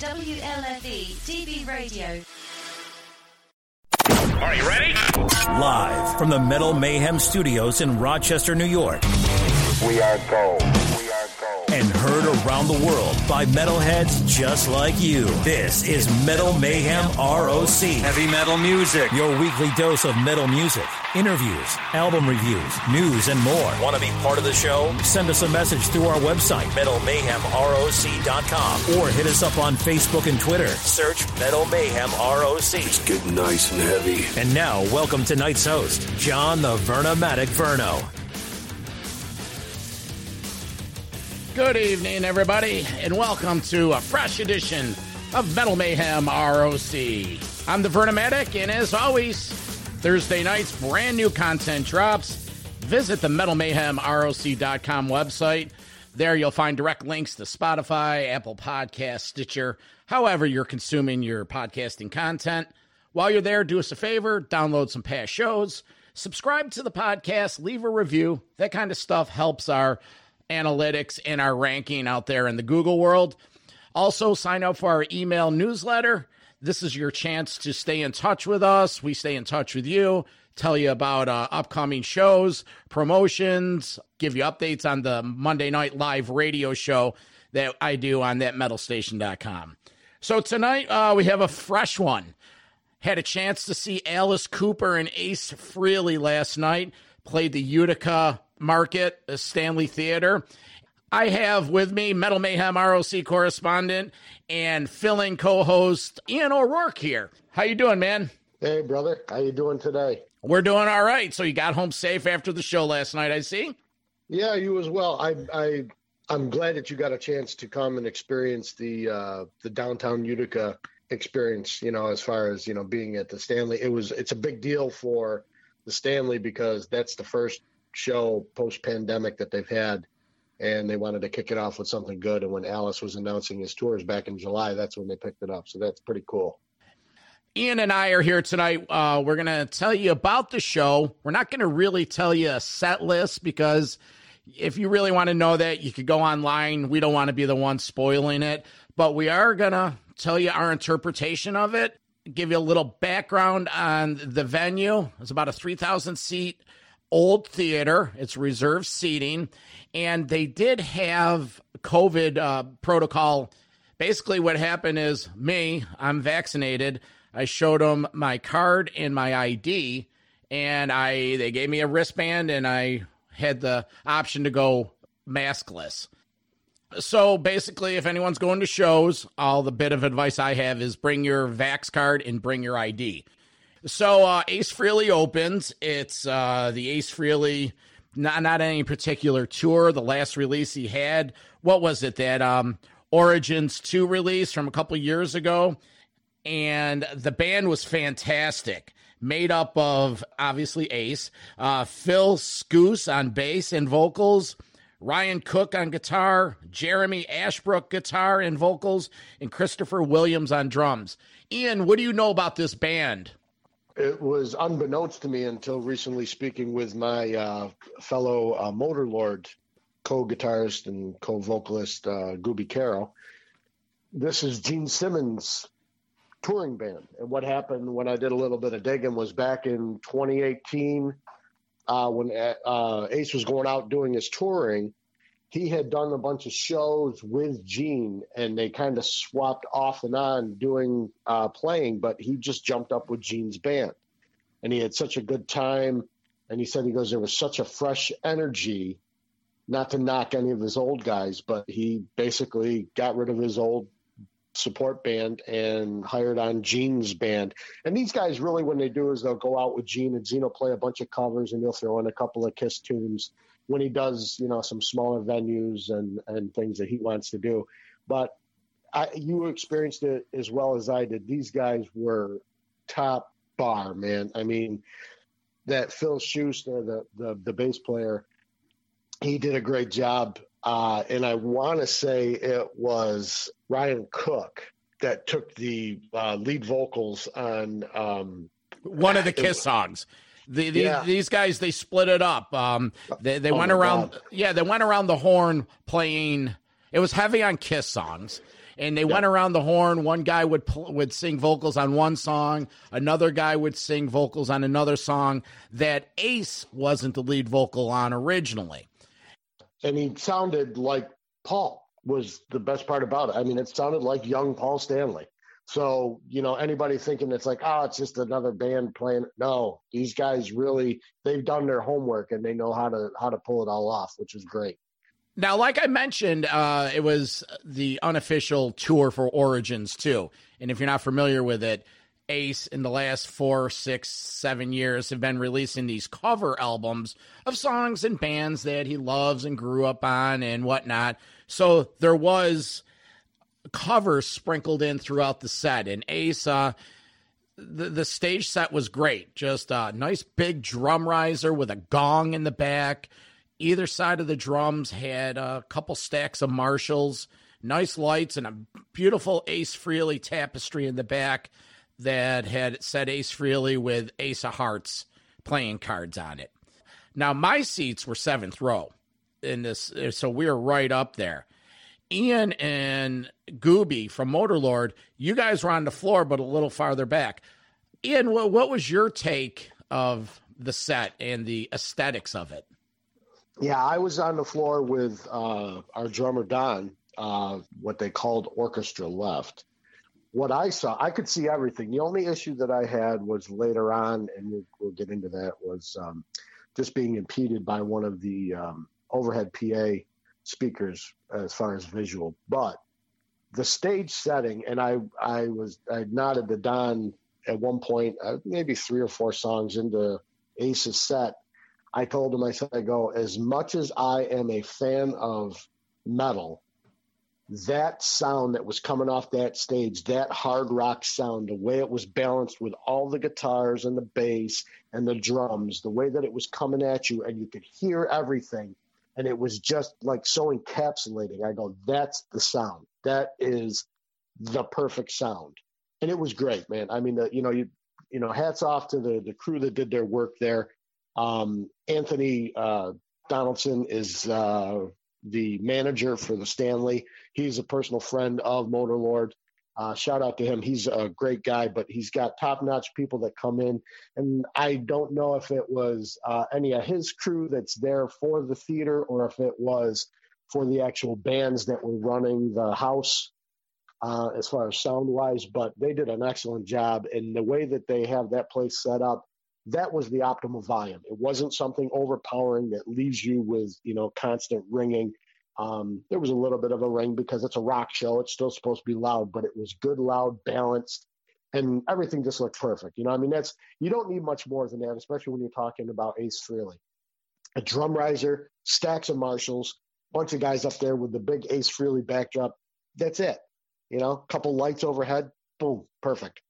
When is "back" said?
134.04-134.28, 229.32-229.66, 352.50-353.08, 361.04-361.50, 377.06-377.42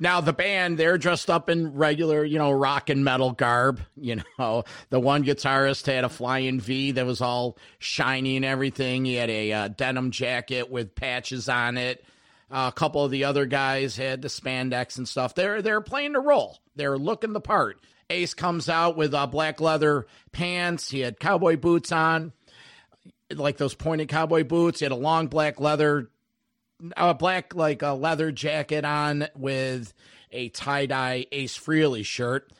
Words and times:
Now 0.00 0.20
the 0.20 0.32
band, 0.32 0.78
they're 0.78 0.98
dressed 0.98 1.28
up 1.28 1.50
in 1.50 1.74
regular, 1.74 2.24
you 2.24 2.38
know, 2.38 2.52
rock 2.52 2.88
and 2.88 3.04
metal 3.04 3.32
garb. 3.32 3.80
You 3.96 4.22
know, 4.38 4.64
the 4.90 5.00
one 5.00 5.24
guitarist 5.24 5.86
had 5.86 6.04
a 6.04 6.08
flying 6.08 6.60
V 6.60 6.92
that 6.92 7.06
was 7.06 7.20
all 7.20 7.58
shiny 7.78 8.36
and 8.36 8.44
everything. 8.44 9.04
He 9.04 9.14
had 9.14 9.30
a 9.30 9.52
uh, 9.52 9.68
denim 9.68 10.10
jacket 10.10 10.70
with 10.70 10.94
patches 10.94 11.48
on 11.48 11.76
it. 11.76 12.04
Uh, 12.50 12.70
a 12.72 12.76
couple 12.76 13.04
of 13.04 13.10
the 13.10 13.24
other 13.24 13.44
guys 13.44 13.96
had 13.96 14.22
the 14.22 14.28
spandex 14.28 14.96
and 14.96 15.06
stuff. 15.06 15.34
They're 15.34 15.60
they're 15.60 15.82
playing 15.82 16.12
the 16.12 16.20
role. 16.20 16.58
They're 16.76 16.96
looking 16.96 17.32
the 17.32 17.40
part. 17.40 17.78
Ace 18.10 18.32
comes 18.32 18.68
out 18.70 18.96
with 18.96 19.12
uh, 19.12 19.26
black 19.26 19.60
leather 19.60 20.06
pants. 20.32 20.90
He 20.90 21.00
had 21.00 21.20
cowboy 21.20 21.58
boots 21.58 21.92
on, 21.92 22.32
like 23.34 23.58
those 23.58 23.74
pointed 23.74 24.08
cowboy 24.08 24.44
boots. 24.44 24.78
He 24.78 24.86
had 24.86 24.92
a 24.92 24.96
long 24.96 25.26
black 25.26 25.60
leather 25.60 26.08
a 26.96 27.14
black 27.14 27.54
like 27.54 27.82
a 27.82 27.92
leather 27.92 28.32
jacket 28.32 28.84
on 28.84 29.28
with 29.36 29.92
a 30.30 30.48
tie 30.50 30.86
dye 30.86 31.26
Ace 31.32 31.58
Frehley 31.58 32.04
shirt. 32.04 32.52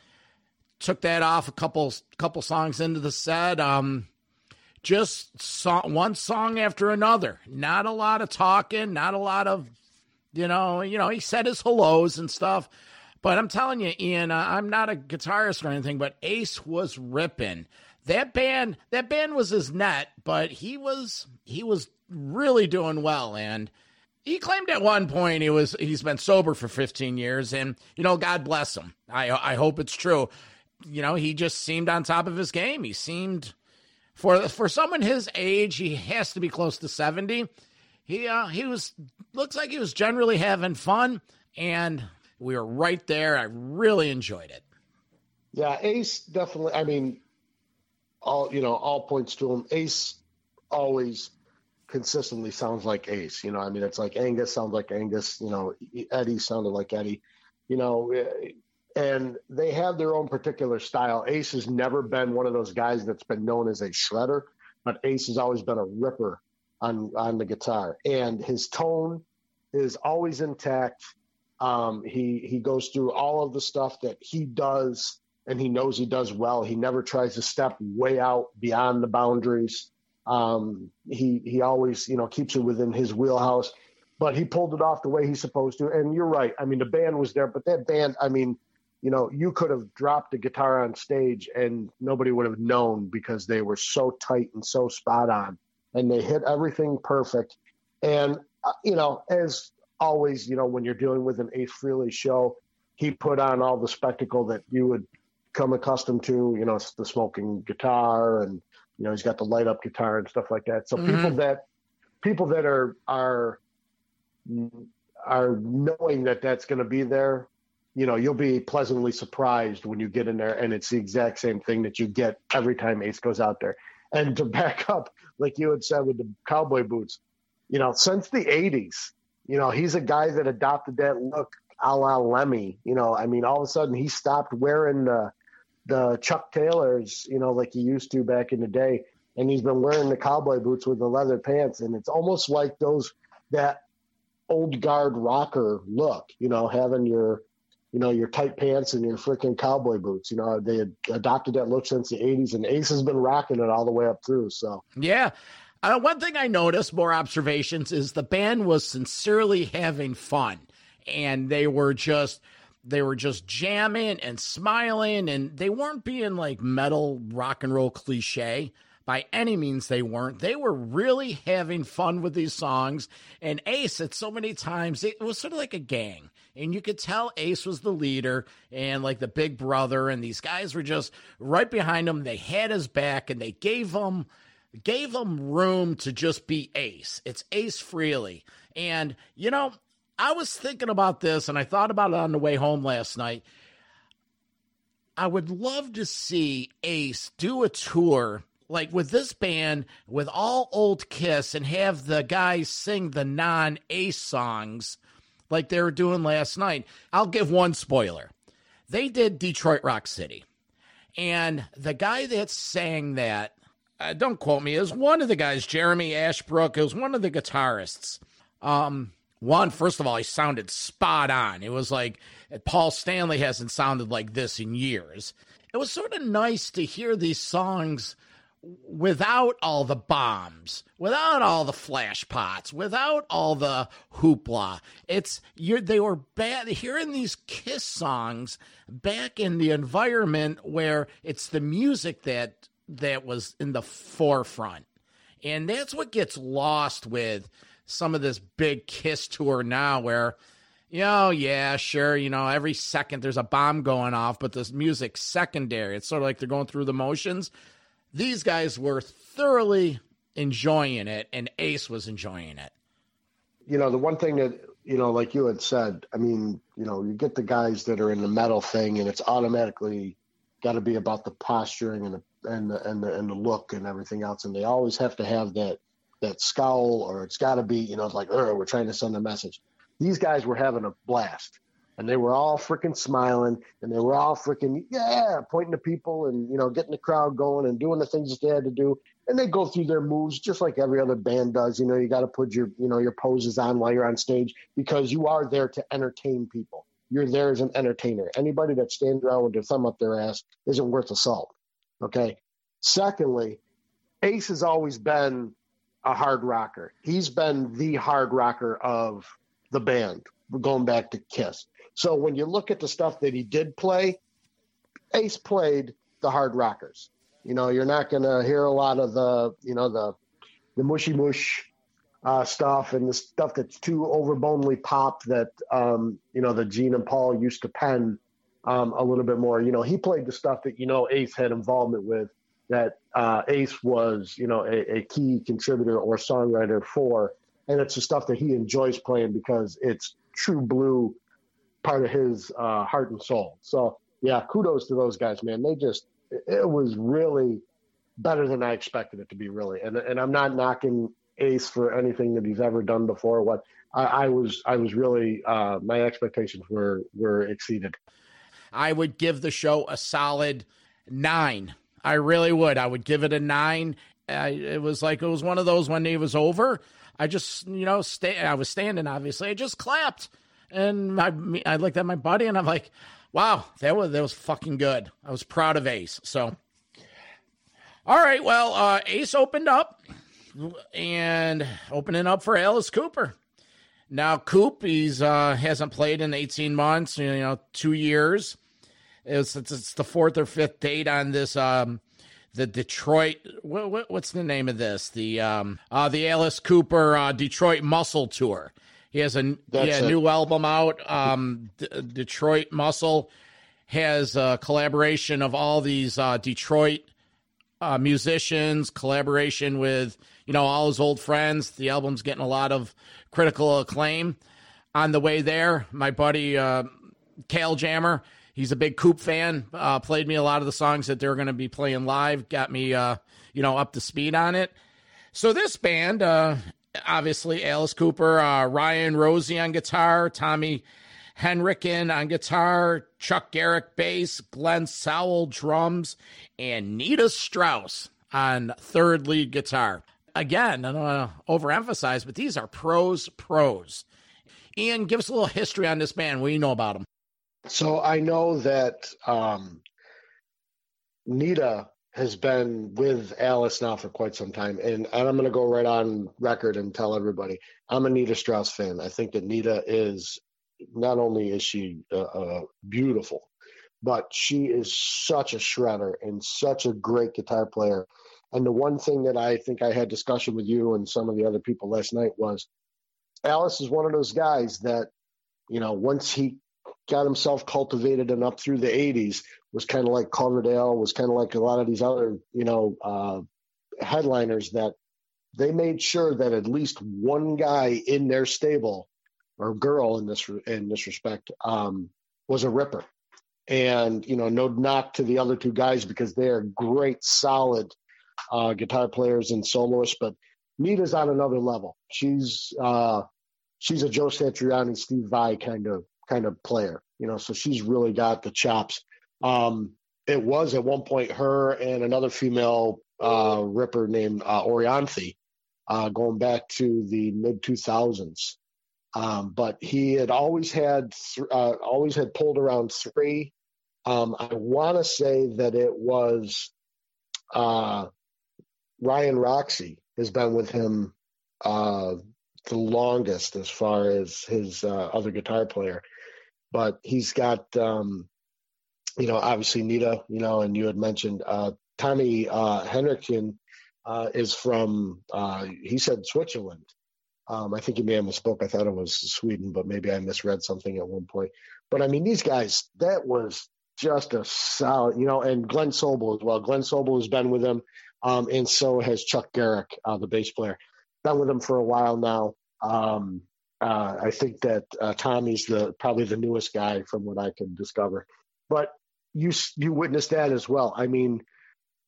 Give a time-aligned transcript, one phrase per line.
[0.79, 3.59] Took that off a couple couple songs into the set.
[3.59, 4.07] Um,
[4.83, 7.39] just saw one song after another.
[7.47, 8.93] Not a lot of talking.
[8.93, 9.67] Not a lot of,
[10.33, 11.09] you know, you know.
[11.09, 12.69] He said his hellos and stuff.
[13.21, 16.97] But I'm telling you, Ian, uh, I'm not a guitarist or anything, but Ace was
[16.97, 17.65] ripping.
[18.05, 23.35] That band, that band was his net, but he was he was really doing well,
[23.35, 23.69] and
[24.29, 28.03] he claimed at one point he was he's been sober for 15 years and you
[28.03, 28.93] know god bless him.
[29.09, 30.29] I i hope it's true.
[30.85, 32.83] You know he just seemed on top of his game.
[32.83, 33.53] He seemed
[34.13, 37.47] for for someone his age he has to be close to 70
[38.03, 38.93] he uh he was
[39.33, 41.21] looks like he was generally having fun
[41.57, 42.03] and
[42.37, 43.35] we were right there.
[43.37, 44.63] I really enjoyed it.
[45.53, 47.21] Yeah ace definitely i mean
[48.21, 49.65] all you know all points to him.
[49.71, 50.15] Ace
[50.69, 51.31] always
[51.89, 53.43] consistently sounds like Ace.
[53.43, 55.39] You know, I mean, it's like Angus sounds like Angus.
[55.41, 55.73] You know,
[56.11, 57.21] Eddie sounded like Eddie.
[57.67, 58.11] You know,
[58.95, 61.25] and they have their own particular style.
[61.27, 64.41] Ace has never been one of those guys that's been known as a shredder,
[64.83, 66.41] but Ace has always been a ripper
[66.81, 69.23] on on the guitar, and his tone
[69.73, 71.03] is always intact.
[71.59, 75.97] Um, he he goes through all of the stuff that he does, and he knows
[75.97, 76.63] he does well.
[76.63, 79.91] He never tries to step way out beyond the boundaries.
[80.29, 83.71] Um, he he always you know keeps it within his wheelhouse,
[84.19, 85.87] but he pulled it off the way he's supposed to.
[85.87, 86.53] And you're right.
[86.59, 88.55] I mean, the band was there, but that band, I mean,
[89.01, 93.09] you know, you could have dropped a guitar on stage and nobody would have known
[93.09, 95.57] because they were so tight and so spot on,
[95.95, 97.55] and they hit everything perfect.
[98.03, 102.11] And uh, you know, as always, you know, when you're dealing with an Ace Frehley
[102.11, 102.55] show,
[102.95, 105.07] he put on all the spectacle that you would
[105.53, 106.55] come accustomed to.
[106.57, 108.61] You know, the smoking guitar and
[108.99, 110.89] you know he's got the light up guitar and stuff like that.
[110.89, 111.15] So mm-hmm.
[111.15, 111.65] people that
[112.21, 113.59] people that are are
[115.25, 117.47] are knowing that that's going to be there,
[117.95, 121.39] you know, you'll be pleasantly surprised when you get in there and it's the exact
[121.39, 123.75] same thing that you get every time Ace goes out there.
[124.13, 127.19] And to back up, like you had said with the cowboy boots,
[127.69, 129.11] you know, since the 80s,
[129.47, 132.79] you know, he's a guy that adopted that look a la Lemmy.
[132.83, 135.31] You know, I mean, all of a sudden he stopped wearing the
[135.89, 139.05] the Chuck Taylors, you know, like he used to back in the day,
[139.35, 142.79] and he's been wearing the cowboy boots with the leather pants, and it's almost like
[142.79, 143.13] those
[143.51, 143.83] that
[144.47, 147.41] old guard rocker look, you know, having your
[147.91, 150.29] you know, your tight pants and your freaking cowboy boots.
[150.29, 153.69] You know, they adopted that look since the 80s, and Ace has been rocking it
[153.69, 154.51] all the way up through.
[154.51, 155.31] So, yeah.
[155.81, 160.59] Uh, one thing I noticed, more observations, is the band was sincerely having fun,
[161.07, 162.41] and they were just
[162.89, 167.91] they were just jamming and smiling and they weren't being like metal rock and roll
[167.91, 168.71] cliche
[169.05, 170.39] by any means they weren't.
[170.39, 173.07] They were really having fun with these songs
[173.41, 176.81] and ace at so many times it was sort of like a gang and you
[176.81, 180.83] could tell ace was the leader and like the big brother and these guys were
[180.83, 182.23] just right behind him.
[182.23, 184.25] They had his back and they gave him
[184.83, 187.21] gave him room to just be ace.
[187.25, 188.43] It's ace Frehley
[188.75, 189.73] and you know
[190.19, 193.17] I was thinking about this and I thought about it on the way home last
[193.17, 193.41] night.
[195.15, 200.69] I would love to see Ace do a tour like with this band with all
[200.73, 204.97] old Kiss and have the guys sing the non Ace songs
[205.49, 206.85] like they were doing last night.
[207.11, 208.29] I'll give one spoiler.
[208.89, 210.43] They did Detroit Rock City.
[211.17, 213.53] And the guy that sang that,
[213.99, 217.31] uh, don't quote me, is one of the guys, Jeremy Asbrock, is one of the
[217.31, 218.19] guitarists.
[218.61, 221.63] Um, one, first of all, he sounded spot on.
[221.63, 222.19] It was like
[222.65, 225.33] Paul Stanley hasn't sounded like this in years.
[225.73, 228.15] It was sort of nice to hear these songs
[228.61, 234.81] without all the bombs, without all the flash pots, without all the hoopla.
[235.07, 238.57] It's you they were bad hearing these Kiss songs
[238.89, 244.85] back in the environment where it's the music that that was in the forefront.
[245.43, 247.47] And that's what gets lost with
[247.89, 250.35] some of this big Kiss tour now where,
[250.89, 254.71] you know, yeah, sure, you know, every second there's a bomb going off, but this
[254.71, 255.97] music's secondary.
[255.97, 257.51] It's sort of like they're going through the motions.
[258.13, 259.99] These guys were thoroughly
[260.35, 262.71] enjoying it, and Ace was enjoying it.
[263.67, 266.85] You know, the one thing that, you know, like you had said, I mean, you
[266.85, 270.17] know, you get the guys that are in the metal thing, and it's automatically
[270.63, 273.73] got to be about the posturing and the and the, and the and the look
[273.73, 275.79] and everything else, and they always have to have that
[276.21, 278.93] that scowl or it's got to be, you know, it's like, oh, we're trying to
[278.93, 279.61] send a message.
[279.99, 281.59] These guys were having a blast
[281.97, 286.27] and they were all freaking smiling and they were all freaking, yeah, pointing to people
[286.27, 288.71] and, you know, getting the crowd going and doing the things that they had to
[288.71, 288.97] do.
[289.27, 291.77] And they go through their moves just like every other band does.
[291.79, 294.15] You know, you got to put your, you know, your poses on while you're on
[294.15, 296.85] stage because you are there to entertain people.
[297.11, 298.31] You're there as an entertainer.
[298.37, 301.53] Anybody that stands around with their thumb up their ass isn't worth a salt.
[302.01, 302.37] Okay.
[302.79, 303.59] Secondly,
[304.23, 305.53] Ace has always been
[306.03, 306.93] a hard rocker.
[307.01, 309.25] He's been the hard rocker of
[309.71, 310.25] the band,
[310.61, 311.65] going back to Kiss.
[311.93, 314.19] So when you look at the stuff that he did play,
[315.13, 317.09] Ace played the hard rockers.
[317.43, 320.13] You know, you're not going to hear a lot of the, you know, the
[320.77, 321.65] the mushy mush
[322.23, 326.95] uh, stuff and the stuff that's too overbonely pop that, um, you know, the Gene
[326.95, 328.17] and Paul used to pen
[328.65, 329.61] um, a little bit more.
[329.61, 332.29] You know, he played the stuff that, you know, Ace had involvement with
[332.69, 337.33] that uh, Ace was, you know, a, a, key contributor or songwriter for,
[337.67, 341.15] and it's the stuff that he enjoys playing because it's true blue,
[341.83, 343.57] part of his uh, heart and soul.
[343.61, 345.63] So yeah, kudos to those guys, man.
[345.63, 347.61] They just, it was really
[348.17, 349.81] better than I expected it to be, really.
[349.81, 351.09] And and I'm not knocking
[351.39, 353.41] Ace for anything that he's ever done before.
[353.41, 357.95] What I, I was, I was really, uh, my expectations were were exceeded.
[358.71, 360.65] I would give the show a solid
[361.09, 362.77] nine I really would.
[362.77, 363.95] I would give it a nine.
[364.27, 366.79] I, it was like it was one of those when it was over.
[367.17, 368.39] I just you know stay.
[368.39, 369.49] I was standing obviously.
[369.49, 370.29] I just clapped,
[370.71, 371.31] and I
[371.65, 372.91] I looked at my buddy and I'm like,
[373.33, 375.11] wow, that was that was fucking good.
[375.25, 376.19] I was proud of Ace.
[376.23, 376.55] So,
[378.05, 380.01] all right, well, uh, Ace opened up
[380.93, 383.35] and opening up for Alice Cooper.
[384.09, 388.57] Now Coop, he's uh, hasn't played in 18 months, you know, two years.
[389.29, 392.01] It's, it's, it's the fourth or fifth date on this um,
[392.53, 393.37] the Detroit.
[393.61, 395.09] What, what, what's the name of this?
[395.09, 398.73] The um, uh, the Alice Cooper uh, Detroit Muscle Tour.
[399.11, 400.99] He has a yeah, new album out.
[401.09, 403.29] Um, D- Detroit Muscle
[403.87, 407.01] has a collaboration of all these uh, Detroit
[407.81, 411.71] uh, musicians, collaboration with you know all his old friends.
[411.71, 412.93] The album's getting a lot of
[413.31, 414.37] critical acclaim.
[414.95, 416.83] On the way there, my buddy uh,
[417.47, 418.23] Kale Jammer
[418.59, 419.67] he's a big Coop fan.
[419.73, 422.49] Uh, played me a lot of the songs that they're going to be playing live.
[422.49, 423.15] Got me, uh,
[423.53, 424.73] you know, up to speed on it.
[425.31, 426.57] So this band, uh,
[427.07, 430.83] obviously Alice Cooper, uh, Ryan Roxie on guitar, Tommy
[431.35, 436.17] Henriksen on guitar, Chuck Garrick bass, Glenn Sobel drums,
[436.57, 440.03] and Nita Strauss on third lead guitar.
[440.35, 444.03] Again, I don't want to overemphasize, but these are pros, pros.
[444.77, 446.45] Ian, give us a little history on this band.
[446.45, 447.05] You know about them?
[447.67, 449.81] So I know that um,
[451.25, 455.51] Nita has been with Alice now for quite some time, and, and I'm going to
[455.51, 458.99] go right on record and tell everybody I'm a Nita Strauss fan.
[458.99, 460.39] I think that Nita is
[460.93, 463.49] not only is she uh, uh, beautiful,
[464.01, 468.05] but she is such a shredder and such a great guitar player.
[468.51, 471.35] And the one thing that I think I had discussion with you and some of
[471.35, 472.67] the other people last night was
[473.43, 475.09] Alice is one of those guys that,
[475.69, 476.57] you know, once he
[477.09, 481.29] got himself cultivated and up through the 80s was kind of like Coverdale, was kind
[481.29, 483.41] of like a lot of these other, you know, uh,
[484.01, 484.93] headliners that
[485.57, 489.07] they made sure that at least one guy in their stable
[489.57, 492.09] or girl in this in this respect um,
[492.47, 493.03] was a ripper.
[493.67, 497.91] And you know, no knock to the other two guys because they are great, solid
[498.51, 500.15] uh, guitar players and soloists.
[500.19, 500.33] But
[500.79, 501.95] Nita's on another level.
[502.09, 503.23] She's uh,
[503.77, 507.81] she's a Joe Satriani, Steve Vai kind of kind of player, you know, so she's
[507.81, 509.03] really got the chops.
[509.43, 509.93] Um,
[510.27, 514.63] it was at one point her and another female uh, ripper named uh,
[515.87, 518.55] uh, going back to the mid 2000s.
[519.15, 523.51] Um, but he had always had th- uh, always had pulled around three.
[524.05, 526.71] Um, I want to say that it was
[527.53, 528.05] uh,
[529.01, 531.13] Ryan Roxie has been with him
[531.65, 532.15] uh,
[532.67, 536.03] the longest as far as his uh, other guitar player
[536.71, 538.27] but he's got, um,
[539.17, 543.59] you know, obviously Nita, you know, and you had mentioned uh, Tommy uh, Henriksen
[544.05, 546.85] uh, is from, uh, he said Switzerland.
[547.47, 548.63] Um, I think he may have misspoke.
[548.63, 551.51] I thought it was Sweden, but maybe I misread something at one point.
[551.89, 556.37] But I mean, these guys, that was just a solid, you know, and Glenn Sobel
[556.37, 556.59] as well.
[556.59, 557.81] Glenn Sobel has been with them,
[558.21, 560.77] um, and so has Chuck Garrick, uh, the bass player.
[561.23, 562.53] Been with them for a while now.
[562.81, 563.41] Um,
[563.81, 567.75] uh, I think that uh, Tommy's the probably the newest guy from what I can
[567.75, 568.25] discover.
[568.69, 568.91] But
[569.33, 570.93] you you witnessed that as well.
[570.95, 571.41] I mean,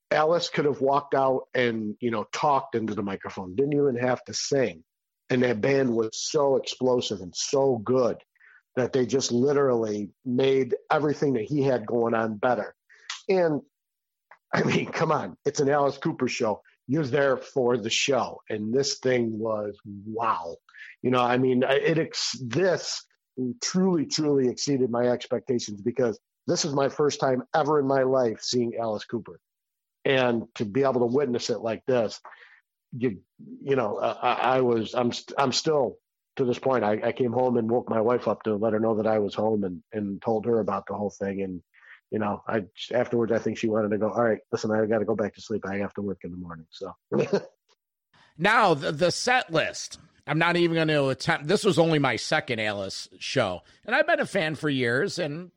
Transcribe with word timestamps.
Alice 0.09 0.49
could 0.49 0.65
have 0.65 0.81
walked 0.81 1.13
out 1.13 1.43
and 1.53 1.95
you 1.99 2.11
know 2.11 2.25
talked 2.31 2.75
into 2.75 2.93
the 2.93 3.03
microphone, 3.03 3.55
didn't 3.55 3.73
even 3.73 3.95
have 3.97 4.23
to 4.25 4.33
sing, 4.33 4.83
and 5.29 5.43
that 5.43 5.61
band 5.61 5.95
was 5.95 6.09
so 6.13 6.57
explosive 6.57 7.21
and 7.21 7.33
so 7.35 7.77
good 7.77 8.17
that 8.75 8.93
they 8.93 9.05
just 9.05 9.31
literally 9.31 10.09
made 10.25 10.75
everything 10.89 11.33
that 11.33 11.43
he 11.43 11.61
had 11.61 11.85
going 11.85 12.13
on 12.13 12.37
better. 12.37 12.73
And 13.29 13.61
I 14.53 14.63
mean, 14.63 14.87
come 14.87 15.11
on, 15.11 15.37
it's 15.45 15.61
an 15.61 15.69
Alice 15.69 15.97
Cooper 15.97 16.27
show. 16.27 16.61
You're 16.87 17.05
there 17.05 17.37
for 17.37 17.77
the 17.77 17.89
show, 17.89 18.41
and 18.49 18.73
this 18.73 18.99
thing 18.99 19.39
was 19.39 19.77
wow. 19.85 20.57
You 21.01 21.11
know, 21.11 21.21
I 21.21 21.37
mean, 21.37 21.63
it 21.63 21.97
ex- 21.97 22.39
this 22.45 23.03
truly, 23.61 24.05
truly 24.05 24.49
exceeded 24.49 24.89
my 24.89 25.07
expectations 25.07 25.81
because 25.81 26.19
this 26.47 26.65
is 26.65 26.73
my 26.73 26.89
first 26.89 27.19
time 27.19 27.43
ever 27.55 27.79
in 27.79 27.87
my 27.87 28.03
life 28.03 28.39
seeing 28.41 28.75
Alice 28.79 29.05
Cooper, 29.05 29.39
and 30.05 30.43
to 30.55 30.65
be 30.65 30.83
able 30.83 31.07
to 31.07 31.15
witness 31.15 31.49
it 31.49 31.59
like 31.59 31.83
this, 31.85 32.19
you, 32.95 33.19
you 33.63 33.75
know, 33.75 33.97
I, 33.97 34.33
I 34.57 34.61
was, 34.61 34.93
I'm, 34.93 35.11
I'm 35.37 35.51
still 35.51 35.97
to 36.37 36.45
this 36.45 36.59
point. 36.59 36.83
I, 36.83 36.99
I 37.03 37.11
came 37.11 37.31
home 37.31 37.57
and 37.57 37.69
woke 37.69 37.89
my 37.89 38.01
wife 38.01 38.27
up 38.27 38.43
to 38.43 38.55
let 38.55 38.73
her 38.73 38.79
know 38.79 38.95
that 38.95 39.07
I 39.07 39.19
was 39.19 39.35
home 39.35 39.63
and 39.63 39.81
and 39.91 40.21
told 40.21 40.45
her 40.45 40.59
about 40.59 40.85
the 40.87 40.93
whole 40.93 41.09
thing 41.09 41.41
and 41.41 41.61
you 42.11 42.19
know, 42.19 42.43
I 42.47 42.63
afterwards 42.93 43.31
I 43.31 43.39
think 43.39 43.57
she 43.57 43.69
wanted 43.69 43.91
to 43.91 43.97
go. 43.97 44.09
All 44.09 44.23
right, 44.23 44.39
listen, 44.51 44.71
I 44.71 44.85
got 44.85 44.99
to 44.99 45.05
go 45.05 45.15
back 45.15 45.33
to 45.35 45.41
sleep. 45.41 45.65
I 45.65 45.77
have 45.77 45.93
to 45.93 46.01
work 46.01 46.19
in 46.23 46.31
the 46.31 46.37
morning. 46.37 46.65
So 46.69 46.93
now 48.37 48.73
the, 48.73 48.91
the 48.91 49.11
set 49.11 49.51
list. 49.51 49.99
I'm 50.27 50.39
not 50.39 50.55
even 50.55 50.75
going 50.75 50.87
to 50.89 51.09
attempt. 51.09 51.47
This 51.47 51.63
was 51.63 51.79
only 51.79 51.99
my 51.99 52.15
second 52.15 52.59
Alice 52.59 53.09
show, 53.19 53.61
and 53.85 53.95
I've 53.95 54.07
been 54.07 54.19
a 54.19 54.25
fan 54.25 54.55
for 54.55 54.69
years. 54.69 55.19
And 55.19 55.51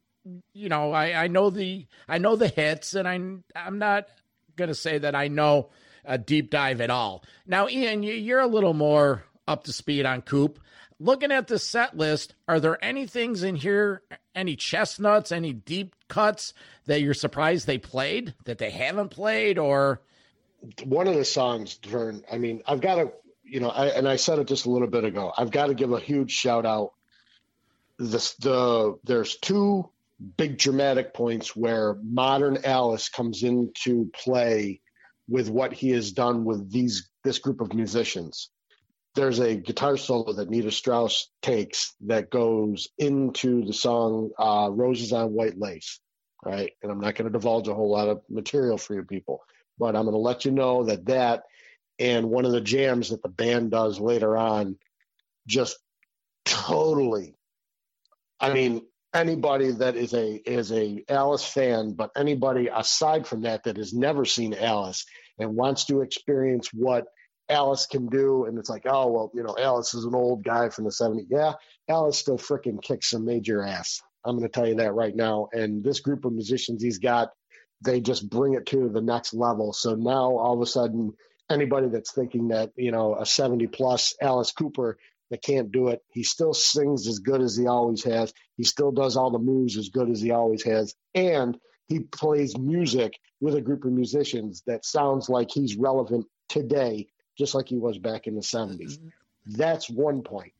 you 0.52 0.68
know, 0.68 0.92
I, 0.92 1.24
I 1.24 1.28
know 1.28 1.50
the 1.50 1.86
I 2.08 2.18
know 2.18 2.36
the 2.36 2.48
hits, 2.48 2.94
and 2.94 3.06
I'm 3.06 3.44
I'm 3.54 3.78
not 3.78 4.08
going 4.56 4.68
to 4.68 4.74
say 4.74 4.98
that 4.98 5.14
I 5.14 5.28
know 5.28 5.70
a 6.04 6.18
deep 6.18 6.50
dive 6.50 6.80
at 6.80 6.90
all. 6.90 7.24
Now, 7.46 7.68
Ian, 7.68 8.02
you're 8.02 8.40
a 8.40 8.46
little 8.46 8.74
more 8.74 9.24
up 9.46 9.64
to 9.64 9.72
speed 9.72 10.06
on 10.06 10.22
Coop. 10.22 10.58
Looking 11.00 11.32
at 11.32 11.48
the 11.48 11.58
set 11.58 11.96
list, 11.96 12.34
are 12.46 12.60
there 12.60 12.82
any 12.82 13.06
things 13.06 13.42
in 13.42 13.56
here, 13.56 14.02
any 14.34 14.54
chestnuts, 14.54 15.32
any 15.32 15.52
deep 15.52 15.94
cuts 16.08 16.54
that 16.86 17.02
you're 17.02 17.14
surprised 17.14 17.66
they 17.66 17.78
played 17.78 18.34
that 18.44 18.58
they 18.58 18.70
haven't 18.70 19.08
played, 19.08 19.58
or 19.58 20.00
one 20.84 21.08
of 21.08 21.14
the 21.16 21.24
songs, 21.24 21.78
Vern? 21.86 22.22
I 22.30 22.38
mean, 22.38 22.62
I've 22.66 22.80
got 22.80 22.94
to 22.96 23.12
you 23.44 23.60
know, 23.60 23.68
I, 23.68 23.88
and 23.88 24.08
I 24.08 24.16
said 24.16 24.38
it 24.38 24.48
just 24.48 24.66
a 24.66 24.70
little 24.70 24.88
bit 24.88 25.04
ago. 25.04 25.32
I've 25.36 25.50
got 25.50 25.66
to 25.66 25.74
give 25.74 25.92
a 25.92 26.00
huge 26.00 26.32
shout 26.32 26.66
out. 26.66 26.92
This 27.98 28.34
the 28.34 28.98
there's 29.04 29.36
two 29.36 29.88
big 30.36 30.58
dramatic 30.58 31.14
points 31.14 31.54
where 31.54 31.94
modern 32.02 32.58
Alice 32.64 33.08
comes 33.08 33.42
into 33.42 34.10
play 34.14 34.80
with 35.28 35.48
what 35.48 35.72
he 35.72 35.90
has 35.90 36.12
done 36.12 36.44
with 36.44 36.70
these 36.72 37.08
this 37.22 37.38
group 37.38 37.60
of 37.60 37.72
musicians. 37.72 38.50
There's 39.14 39.38
a 39.38 39.54
guitar 39.54 39.96
solo 39.96 40.32
that 40.32 40.50
Nita 40.50 40.72
Strauss 40.72 41.30
takes 41.40 41.94
that 42.06 42.30
goes 42.30 42.88
into 42.98 43.64
the 43.64 43.72
song 43.72 44.30
uh, 44.38 44.68
"Roses 44.72 45.12
on 45.12 45.32
White 45.32 45.58
Lace," 45.58 46.00
right? 46.44 46.72
And 46.82 46.90
I'm 46.90 47.00
not 47.00 47.14
going 47.14 47.30
to 47.30 47.38
divulge 47.38 47.68
a 47.68 47.74
whole 47.74 47.90
lot 47.90 48.08
of 48.08 48.22
material 48.28 48.78
for 48.78 48.94
you 48.94 49.04
people, 49.04 49.40
but 49.78 49.94
I'm 49.94 50.04
going 50.04 50.14
to 50.14 50.18
let 50.18 50.44
you 50.44 50.50
know 50.50 50.84
that 50.84 51.06
that 51.06 51.44
and 51.98 52.30
one 52.30 52.44
of 52.44 52.52
the 52.52 52.60
jams 52.60 53.10
that 53.10 53.22
the 53.22 53.28
band 53.28 53.70
does 53.70 54.00
later 54.00 54.36
on 54.36 54.76
just 55.46 55.76
totally. 56.44 57.34
I 58.40 58.52
mean, 58.52 58.82
anybody 59.14 59.70
that 59.70 59.96
is 59.96 60.12
a 60.12 60.34
is 60.34 60.72
a 60.72 61.04
Alice 61.08 61.44
fan, 61.44 61.92
but 61.92 62.10
anybody 62.16 62.68
aside 62.74 63.26
from 63.26 63.42
that 63.42 63.64
that 63.64 63.76
has 63.76 63.94
never 63.94 64.24
seen 64.24 64.54
Alice 64.54 65.06
and 65.38 65.56
wants 65.56 65.86
to 65.86 66.02
experience 66.02 66.68
what 66.72 67.06
Alice 67.48 67.86
can 67.86 68.06
do, 68.08 68.44
and 68.44 68.58
it's 68.58 68.70
like, 68.70 68.82
oh 68.86 69.10
well, 69.10 69.30
you 69.34 69.42
know, 69.42 69.56
Alice 69.58 69.94
is 69.94 70.04
an 70.04 70.14
old 70.14 70.42
guy 70.44 70.68
from 70.68 70.84
the 70.84 70.90
'70s. 70.90 71.26
Yeah, 71.30 71.52
Alice 71.88 72.18
still 72.18 72.38
freaking 72.38 72.82
kicks 72.82 73.10
some 73.10 73.24
major 73.24 73.62
ass. 73.62 74.00
I'm 74.24 74.38
going 74.38 74.48
to 74.48 74.52
tell 74.52 74.66
you 74.66 74.76
that 74.76 74.94
right 74.94 75.14
now. 75.14 75.48
And 75.52 75.84
this 75.84 76.00
group 76.00 76.24
of 76.24 76.32
musicians 76.32 76.82
he's 76.82 76.98
got, 76.98 77.30
they 77.82 78.00
just 78.00 78.28
bring 78.28 78.54
it 78.54 78.64
to 78.66 78.88
the 78.88 79.02
next 79.02 79.34
level. 79.34 79.74
So 79.74 79.94
now 79.94 80.36
all 80.38 80.54
of 80.54 80.62
a 80.62 80.66
sudden, 80.66 81.12
anybody 81.50 81.88
that's 81.88 82.12
thinking 82.12 82.48
that 82.48 82.70
you 82.76 82.92
know 82.92 83.16
a 83.16 83.26
70 83.26 83.66
plus 83.68 84.14
Alice 84.20 84.52
Cooper 84.52 84.98
that 85.30 85.42
can't 85.42 85.72
do 85.72 85.88
it. 85.88 86.00
He 86.12 86.22
still 86.22 86.54
sings 86.54 87.06
as 87.08 87.18
good 87.18 87.40
as 87.40 87.56
he 87.56 87.66
always 87.66 88.04
has. 88.04 88.32
He 88.56 88.64
still 88.64 88.92
does 88.92 89.16
all 89.16 89.30
the 89.30 89.38
moves 89.38 89.76
as 89.76 89.88
good 89.88 90.10
as 90.10 90.20
he 90.20 90.30
always 90.30 90.62
has. 90.64 90.94
And 91.14 91.58
he 91.86 92.00
plays 92.00 92.56
music 92.56 93.18
with 93.40 93.54
a 93.54 93.60
group 93.60 93.84
of 93.84 93.92
musicians 93.92 94.62
that 94.66 94.84
sounds 94.84 95.28
like 95.28 95.50
he's 95.50 95.76
relevant 95.76 96.26
today, 96.48 97.08
just 97.36 97.54
like 97.54 97.68
he 97.68 97.76
was 97.76 97.98
back 97.98 98.26
in 98.26 98.34
the 98.34 98.42
70s. 98.42 98.98
Mm-hmm. 98.98 99.08
That's 99.56 99.90
one 99.90 100.22
point. 100.22 100.52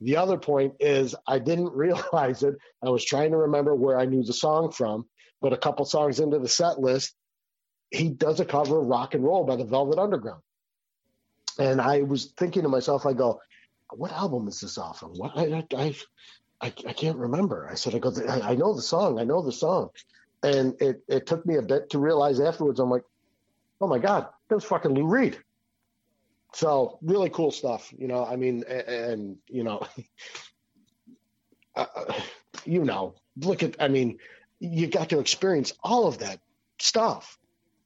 The 0.00 0.16
other 0.16 0.38
point 0.38 0.74
is 0.80 1.16
I 1.26 1.38
didn't 1.38 1.72
realize 1.74 2.42
it. 2.42 2.54
I 2.84 2.90
was 2.90 3.04
trying 3.04 3.32
to 3.32 3.38
remember 3.38 3.74
where 3.74 3.98
I 3.98 4.04
knew 4.04 4.22
the 4.22 4.32
song 4.32 4.72
from, 4.72 5.06
but 5.40 5.52
a 5.52 5.58
couple 5.58 5.84
songs 5.84 6.20
into 6.20 6.38
the 6.38 6.48
set 6.48 6.78
list, 6.78 7.14
he 7.90 8.08
does 8.08 8.40
a 8.40 8.44
cover 8.44 8.80
of 8.80 8.86
rock 8.86 9.14
and 9.14 9.24
roll 9.24 9.44
by 9.44 9.56
the 9.56 9.64
Velvet 9.64 9.98
Underground. 9.98 10.42
And 11.58 11.80
I 11.80 12.02
was 12.02 12.26
thinking 12.36 12.62
to 12.62 12.68
myself, 12.68 13.06
I 13.06 13.12
go, 13.12 13.40
what 13.90 14.12
album 14.12 14.48
is 14.48 14.60
this 14.60 14.78
off 14.78 15.02
of? 15.02 15.12
What 15.12 15.32
I 15.36 15.64
I 15.76 15.94
I, 16.60 16.66
I 16.86 16.92
can't 16.92 17.16
remember. 17.16 17.68
I 17.70 17.74
said, 17.74 17.94
I 17.94 17.98
go, 17.98 18.12
I, 18.28 18.52
I 18.52 18.54
know 18.54 18.74
the 18.74 18.82
song, 18.82 19.18
I 19.18 19.24
know 19.24 19.42
the 19.42 19.52
song, 19.52 19.90
and 20.42 20.74
it 20.80 21.02
it 21.08 21.26
took 21.26 21.46
me 21.46 21.56
a 21.56 21.62
bit 21.62 21.90
to 21.90 21.98
realize 21.98 22.40
afterwards. 22.40 22.80
I'm 22.80 22.90
like, 22.90 23.04
oh 23.80 23.86
my 23.86 23.98
god, 23.98 24.28
that 24.48 24.54
was 24.54 24.64
fucking 24.64 24.92
Lou 24.92 25.06
Reed. 25.06 25.38
So 26.54 26.98
really 27.02 27.30
cool 27.30 27.50
stuff, 27.50 27.92
you 27.96 28.08
know. 28.08 28.24
I 28.24 28.36
mean, 28.36 28.64
and, 28.68 28.88
and 28.88 29.36
you 29.48 29.64
know, 29.64 29.86
uh, 31.76 31.86
you 32.64 32.84
know, 32.84 33.14
look 33.36 33.62
at. 33.62 33.76
I 33.80 33.88
mean, 33.88 34.18
you 34.58 34.88
got 34.88 35.10
to 35.10 35.20
experience 35.20 35.72
all 35.82 36.06
of 36.06 36.18
that 36.18 36.40
stuff. 36.80 37.38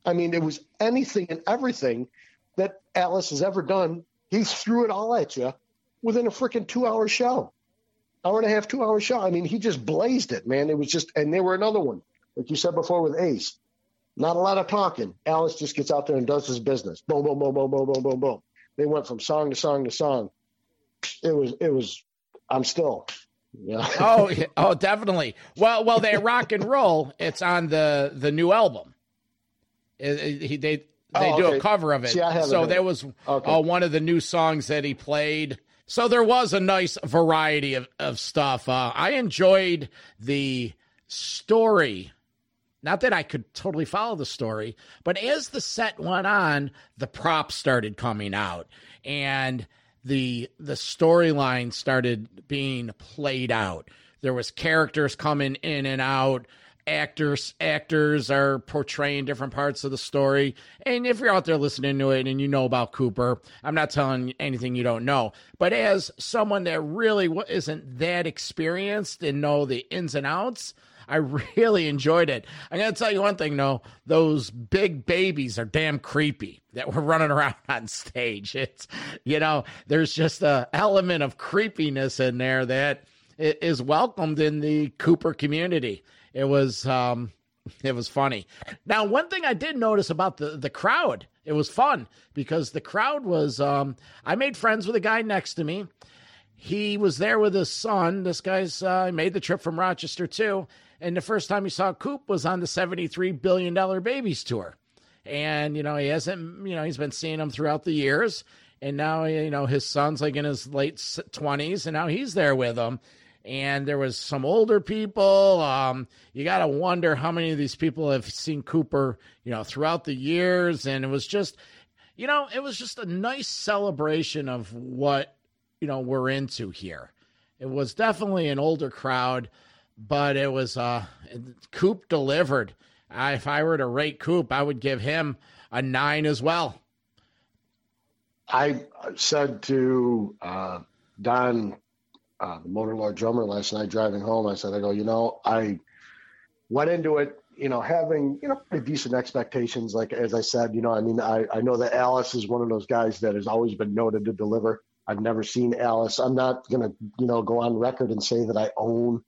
I 0.04 0.12
mean, 0.12 0.34
it 0.34 0.42
was 0.42 0.60
anything 0.80 1.26
and 1.30 1.42
everything 1.46 2.08
that 2.56 2.80
Alice 2.94 3.30
has 3.30 3.42
ever 3.42 3.62
done. 3.62 4.04
He 4.30 4.44
threw 4.44 4.84
it 4.84 4.90
all 4.90 5.14
at 5.14 5.36
you 5.36 5.54
within 6.02 6.26
a 6.26 6.30
freaking 6.30 6.66
two 6.66 6.86
hour 6.86 7.06
show, 7.08 7.52
hour 8.24 8.38
and 8.38 8.46
a 8.46 8.50
half, 8.50 8.68
two 8.68 8.82
hour 8.82 9.00
show. 9.00 9.20
I 9.20 9.30
mean, 9.30 9.44
he 9.44 9.58
just 9.58 9.84
blazed 9.84 10.32
it, 10.32 10.46
man. 10.46 10.70
It 10.70 10.78
was 10.78 10.88
just, 10.88 11.12
and 11.14 11.32
they 11.32 11.40
were 11.40 11.54
another 11.54 11.80
one, 11.80 12.02
like 12.36 12.50
you 12.50 12.56
said 12.56 12.74
before 12.74 13.02
with 13.02 13.18
Ace. 13.18 13.56
Not 14.16 14.36
a 14.36 14.40
lot 14.40 14.58
of 14.58 14.66
talking. 14.66 15.14
Alice 15.24 15.54
just 15.56 15.74
gets 15.74 15.90
out 15.90 16.06
there 16.06 16.16
and 16.16 16.26
does 16.26 16.46
his 16.46 16.58
business. 16.58 17.00
Boom, 17.00 17.24
boom, 17.24 17.38
boom, 17.38 17.54
boom, 17.54 17.70
boom, 17.70 17.86
boom, 17.86 18.02
boom, 18.02 18.20
boom. 18.20 18.42
They 18.76 18.86
went 18.86 19.06
from 19.06 19.20
song 19.20 19.50
to 19.50 19.56
song 19.56 19.84
to 19.84 19.90
song. 19.90 20.30
It 21.22 21.34
was, 21.34 21.54
it 21.60 21.72
was. 21.72 22.02
I'm 22.48 22.64
still. 22.64 23.06
Oh, 23.08 23.62
yeah. 23.64 23.86
oh, 24.00 24.30
oh, 24.56 24.74
definitely. 24.74 25.36
Well, 25.56 25.84
well, 25.84 26.00
they 26.00 26.16
rock 26.16 26.52
and 26.52 26.64
roll. 26.64 27.12
It's 27.18 27.42
on 27.42 27.68
the 27.68 28.10
the 28.14 28.32
new 28.32 28.50
album. 28.52 28.94
He 30.02 30.56
they 30.56 30.76
they 30.78 30.84
oh, 31.14 31.36
do 31.36 31.46
a 31.54 31.60
cover 31.60 31.92
of 31.92 32.04
it. 32.04 32.08
See, 32.08 32.20
so 32.48 32.66
that 32.66 32.82
was 32.84 33.04
okay. 33.28 33.50
uh, 33.50 33.60
one 33.60 33.82
of 33.82 33.92
the 33.92 34.00
new 34.00 34.20
songs 34.20 34.66
that 34.66 34.84
he 34.84 34.94
played. 34.94 35.58
So 35.86 36.08
there 36.08 36.24
was 36.24 36.52
a 36.52 36.60
nice 36.60 36.96
variety 37.04 37.74
of, 37.74 37.86
of 37.98 38.18
stuff. 38.18 38.68
Uh, 38.68 38.92
I 38.94 39.12
enjoyed 39.12 39.90
the 40.18 40.72
story. 41.06 42.12
Not 42.82 43.02
that 43.02 43.12
I 43.12 43.22
could 43.22 43.52
totally 43.54 43.84
follow 43.84 44.16
the 44.16 44.26
story, 44.26 44.76
but 45.04 45.18
as 45.18 45.50
the 45.50 45.60
set 45.60 46.00
went 46.00 46.26
on, 46.26 46.70
the 46.96 47.06
props 47.06 47.54
started 47.54 47.96
coming 47.96 48.34
out 48.34 48.66
and 49.04 49.66
the 50.04 50.50
the 50.58 50.72
storyline 50.72 51.72
started 51.72 52.48
being 52.48 52.90
played 52.98 53.52
out. 53.52 53.88
There 54.20 54.34
was 54.34 54.50
characters 54.50 55.14
coming 55.14 55.56
in 55.56 55.86
and 55.86 56.00
out 56.00 56.46
actors 56.86 57.54
actors 57.60 58.30
are 58.30 58.58
portraying 58.60 59.24
different 59.24 59.52
parts 59.52 59.84
of 59.84 59.90
the 59.90 59.98
story 59.98 60.54
and 60.84 61.06
if 61.06 61.20
you're 61.20 61.32
out 61.32 61.44
there 61.44 61.56
listening 61.56 61.98
to 61.98 62.10
it 62.10 62.26
and 62.26 62.40
you 62.40 62.48
know 62.48 62.64
about 62.64 62.92
cooper 62.92 63.40
i'm 63.62 63.74
not 63.74 63.90
telling 63.90 64.32
anything 64.40 64.74
you 64.74 64.82
don't 64.82 65.04
know 65.04 65.32
but 65.58 65.72
as 65.72 66.10
someone 66.18 66.64
that 66.64 66.80
really 66.80 67.28
isn't 67.48 67.98
that 67.98 68.26
experienced 68.26 69.22
and 69.22 69.40
know 69.40 69.64
the 69.64 69.86
ins 69.90 70.14
and 70.14 70.26
outs 70.26 70.74
I 71.08 71.16
really 71.56 71.88
enjoyed 71.88 72.30
it. 72.30 72.46
I'm 72.70 72.78
to 72.78 72.92
tell 72.92 73.12
you 73.12 73.20
one 73.20 73.36
thing, 73.36 73.56
though. 73.56 73.82
Those 74.06 74.50
big 74.50 75.04
babies 75.04 75.58
are 75.58 75.64
damn 75.64 75.98
creepy 75.98 76.62
that 76.72 76.92
were 76.92 77.02
running 77.02 77.30
around 77.30 77.54
on 77.68 77.86
stage. 77.88 78.54
It's, 78.54 78.86
you 79.24 79.38
know, 79.38 79.64
there's 79.86 80.12
just 80.12 80.42
a 80.42 80.68
element 80.72 81.22
of 81.22 81.38
creepiness 81.38 82.18
in 82.20 82.38
there 82.38 82.64
that 82.66 83.04
is 83.38 83.82
welcomed 83.82 84.38
in 84.40 84.60
the 84.60 84.88
Cooper 84.98 85.34
community. 85.34 86.04
It 86.34 86.44
was 86.44 86.86
um, 86.86 87.30
it 87.82 87.94
was 87.94 88.08
funny. 88.08 88.46
Now, 88.86 89.04
one 89.04 89.28
thing 89.28 89.44
I 89.44 89.54
did 89.54 89.76
notice 89.76 90.10
about 90.10 90.36
the 90.36 90.56
the 90.56 90.70
crowd, 90.70 91.26
it 91.44 91.52
was 91.52 91.68
fun 91.68 92.08
because 92.34 92.70
the 92.70 92.80
crowd 92.80 93.24
was. 93.24 93.60
Um, 93.60 93.96
I 94.24 94.34
made 94.34 94.56
friends 94.56 94.86
with 94.86 94.96
a 94.96 95.00
guy 95.00 95.22
next 95.22 95.54
to 95.54 95.64
me. 95.64 95.86
He 96.54 96.96
was 96.96 97.18
there 97.18 97.38
with 97.38 97.54
his 97.54 97.70
son. 97.70 98.22
This 98.22 98.40
guy's 98.40 98.82
uh, 98.82 99.10
made 99.12 99.34
the 99.34 99.40
trip 99.40 99.60
from 99.60 99.78
Rochester 99.78 100.26
too, 100.26 100.66
and 101.00 101.16
the 101.16 101.20
first 101.20 101.48
time 101.48 101.64
he 101.64 101.70
saw 101.70 101.92
Coop 101.92 102.28
was 102.28 102.46
on 102.46 102.60
the 102.60 102.66
seventy 102.66 103.06
three 103.08 103.32
billion 103.32 103.74
dollar 103.74 104.00
babies 104.00 104.44
tour. 104.44 104.76
And 105.24 105.76
you 105.76 105.82
know 105.82 105.96
he 105.96 106.08
hasn't, 106.08 106.66
you 106.66 106.74
know, 106.74 106.82
he's 106.82 106.96
been 106.96 107.12
seeing 107.12 107.38
them 107.38 107.50
throughout 107.50 107.84
the 107.84 107.92
years, 107.92 108.42
and 108.80 108.96
now 108.96 109.24
you 109.24 109.50
know 109.50 109.66
his 109.66 109.86
son's 109.86 110.20
like 110.20 110.36
in 110.36 110.44
his 110.44 110.66
late 110.66 111.00
twenties, 111.30 111.86
and 111.86 111.94
now 111.94 112.08
he's 112.08 112.34
there 112.34 112.56
with 112.56 112.76
them 112.76 112.98
and 113.44 113.86
there 113.86 113.98
was 113.98 114.16
some 114.16 114.44
older 114.44 114.80
people. 114.80 115.60
Um, 115.60 116.08
you 116.32 116.44
got 116.44 116.58
to 116.58 116.68
wonder 116.68 117.14
how 117.14 117.32
many 117.32 117.50
of 117.50 117.58
these 117.58 117.76
people 117.76 118.10
have 118.10 118.28
seen 118.28 118.62
Cooper, 118.62 119.18
you 119.44 119.50
know, 119.50 119.64
throughout 119.64 120.04
the 120.04 120.14
years, 120.14 120.86
and 120.86 121.04
it 121.04 121.08
was 121.08 121.26
just, 121.26 121.56
you 122.16 122.26
know, 122.26 122.46
it 122.54 122.62
was 122.62 122.76
just 122.76 122.98
a 122.98 123.06
nice 123.06 123.48
celebration 123.48 124.48
of 124.48 124.72
what 124.72 125.36
you 125.80 125.88
know 125.88 126.00
we're 126.00 126.30
into 126.30 126.70
here. 126.70 127.10
It 127.58 127.68
was 127.68 127.94
definitely 127.94 128.48
an 128.48 128.58
older 128.58 128.90
crowd, 128.90 129.48
but 129.96 130.36
it 130.36 130.50
was 130.50 130.76
uh, 130.76 131.04
Coop 131.70 132.08
delivered. 132.08 132.74
I, 133.10 133.34
if 133.34 133.46
I 133.46 133.62
were 133.62 133.76
to 133.76 133.86
rate 133.86 134.18
Coop, 134.18 134.52
I 134.52 134.62
would 134.62 134.80
give 134.80 135.00
him 135.00 135.36
a 135.70 135.82
nine 135.82 136.26
as 136.26 136.42
well. 136.42 136.80
I 138.48 138.82
said 139.16 139.62
to 139.62 140.36
uh, 140.42 140.80
Don 141.20 141.76
uh, 142.42 142.58
the 142.58 142.68
Motor 142.68 142.96
Lord 142.96 143.14
drummer 143.14 143.44
last 143.44 143.72
night 143.72 143.88
driving 143.88 144.20
home. 144.20 144.48
I 144.48 144.54
said, 144.54 144.74
I 144.74 144.80
go, 144.80 144.90
you 144.90 145.04
know, 145.04 145.40
I 145.44 145.78
went 146.68 146.90
into 146.90 147.18
it, 147.18 147.38
you 147.56 147.68
know, 147.68 147.80
having, 147.80 148.40
you 148.42 148.48
know, 148.48 148.56
pretty 148.68 148.84
decent 148.84 149.14
expectations. 149.14 149.94
Like, 149.94 150.12
as 150.12 150.34
I 150.34 150.40
said, 150.40 150.74
you 150.74 150.82
know, 150.82 150.92
I 150.92 151.00
mean, 151.00 151.20
I, 151.20 151.46
I 151.52 151.60
know 151.60 151.76
that 151.76 151.94
Alice 151.94 152.34
is 152.34 152.48
one 152.48 152.60
of 152.60 152.68
those 152.68 152.86
guys 152.86 153.20
that 153.20 153.36
has 153.36 153.46
always 153.46 153.76
been 153.76 153.94
noted 153.94 154.24
to 154.24 154.32
deliver. 154.32 154.82
I've 155.06 155.20
never 155.20 155.44
seen 155.44 155.74
Alice. 155.74 156.18
I'm 156.18 156.34
not 156.34 156.68
going 156.68 156.82
to, 156.82 156.96
you 157.20 157.26
know, 157.26 157.42
go 157.42 157.60
on 157.60 157.76
record 157.76 158.10
and 158.10 158.22
say 158.22 158.44
that 158.44 158.56
I 158.56 158.70
own, 158.76 159.22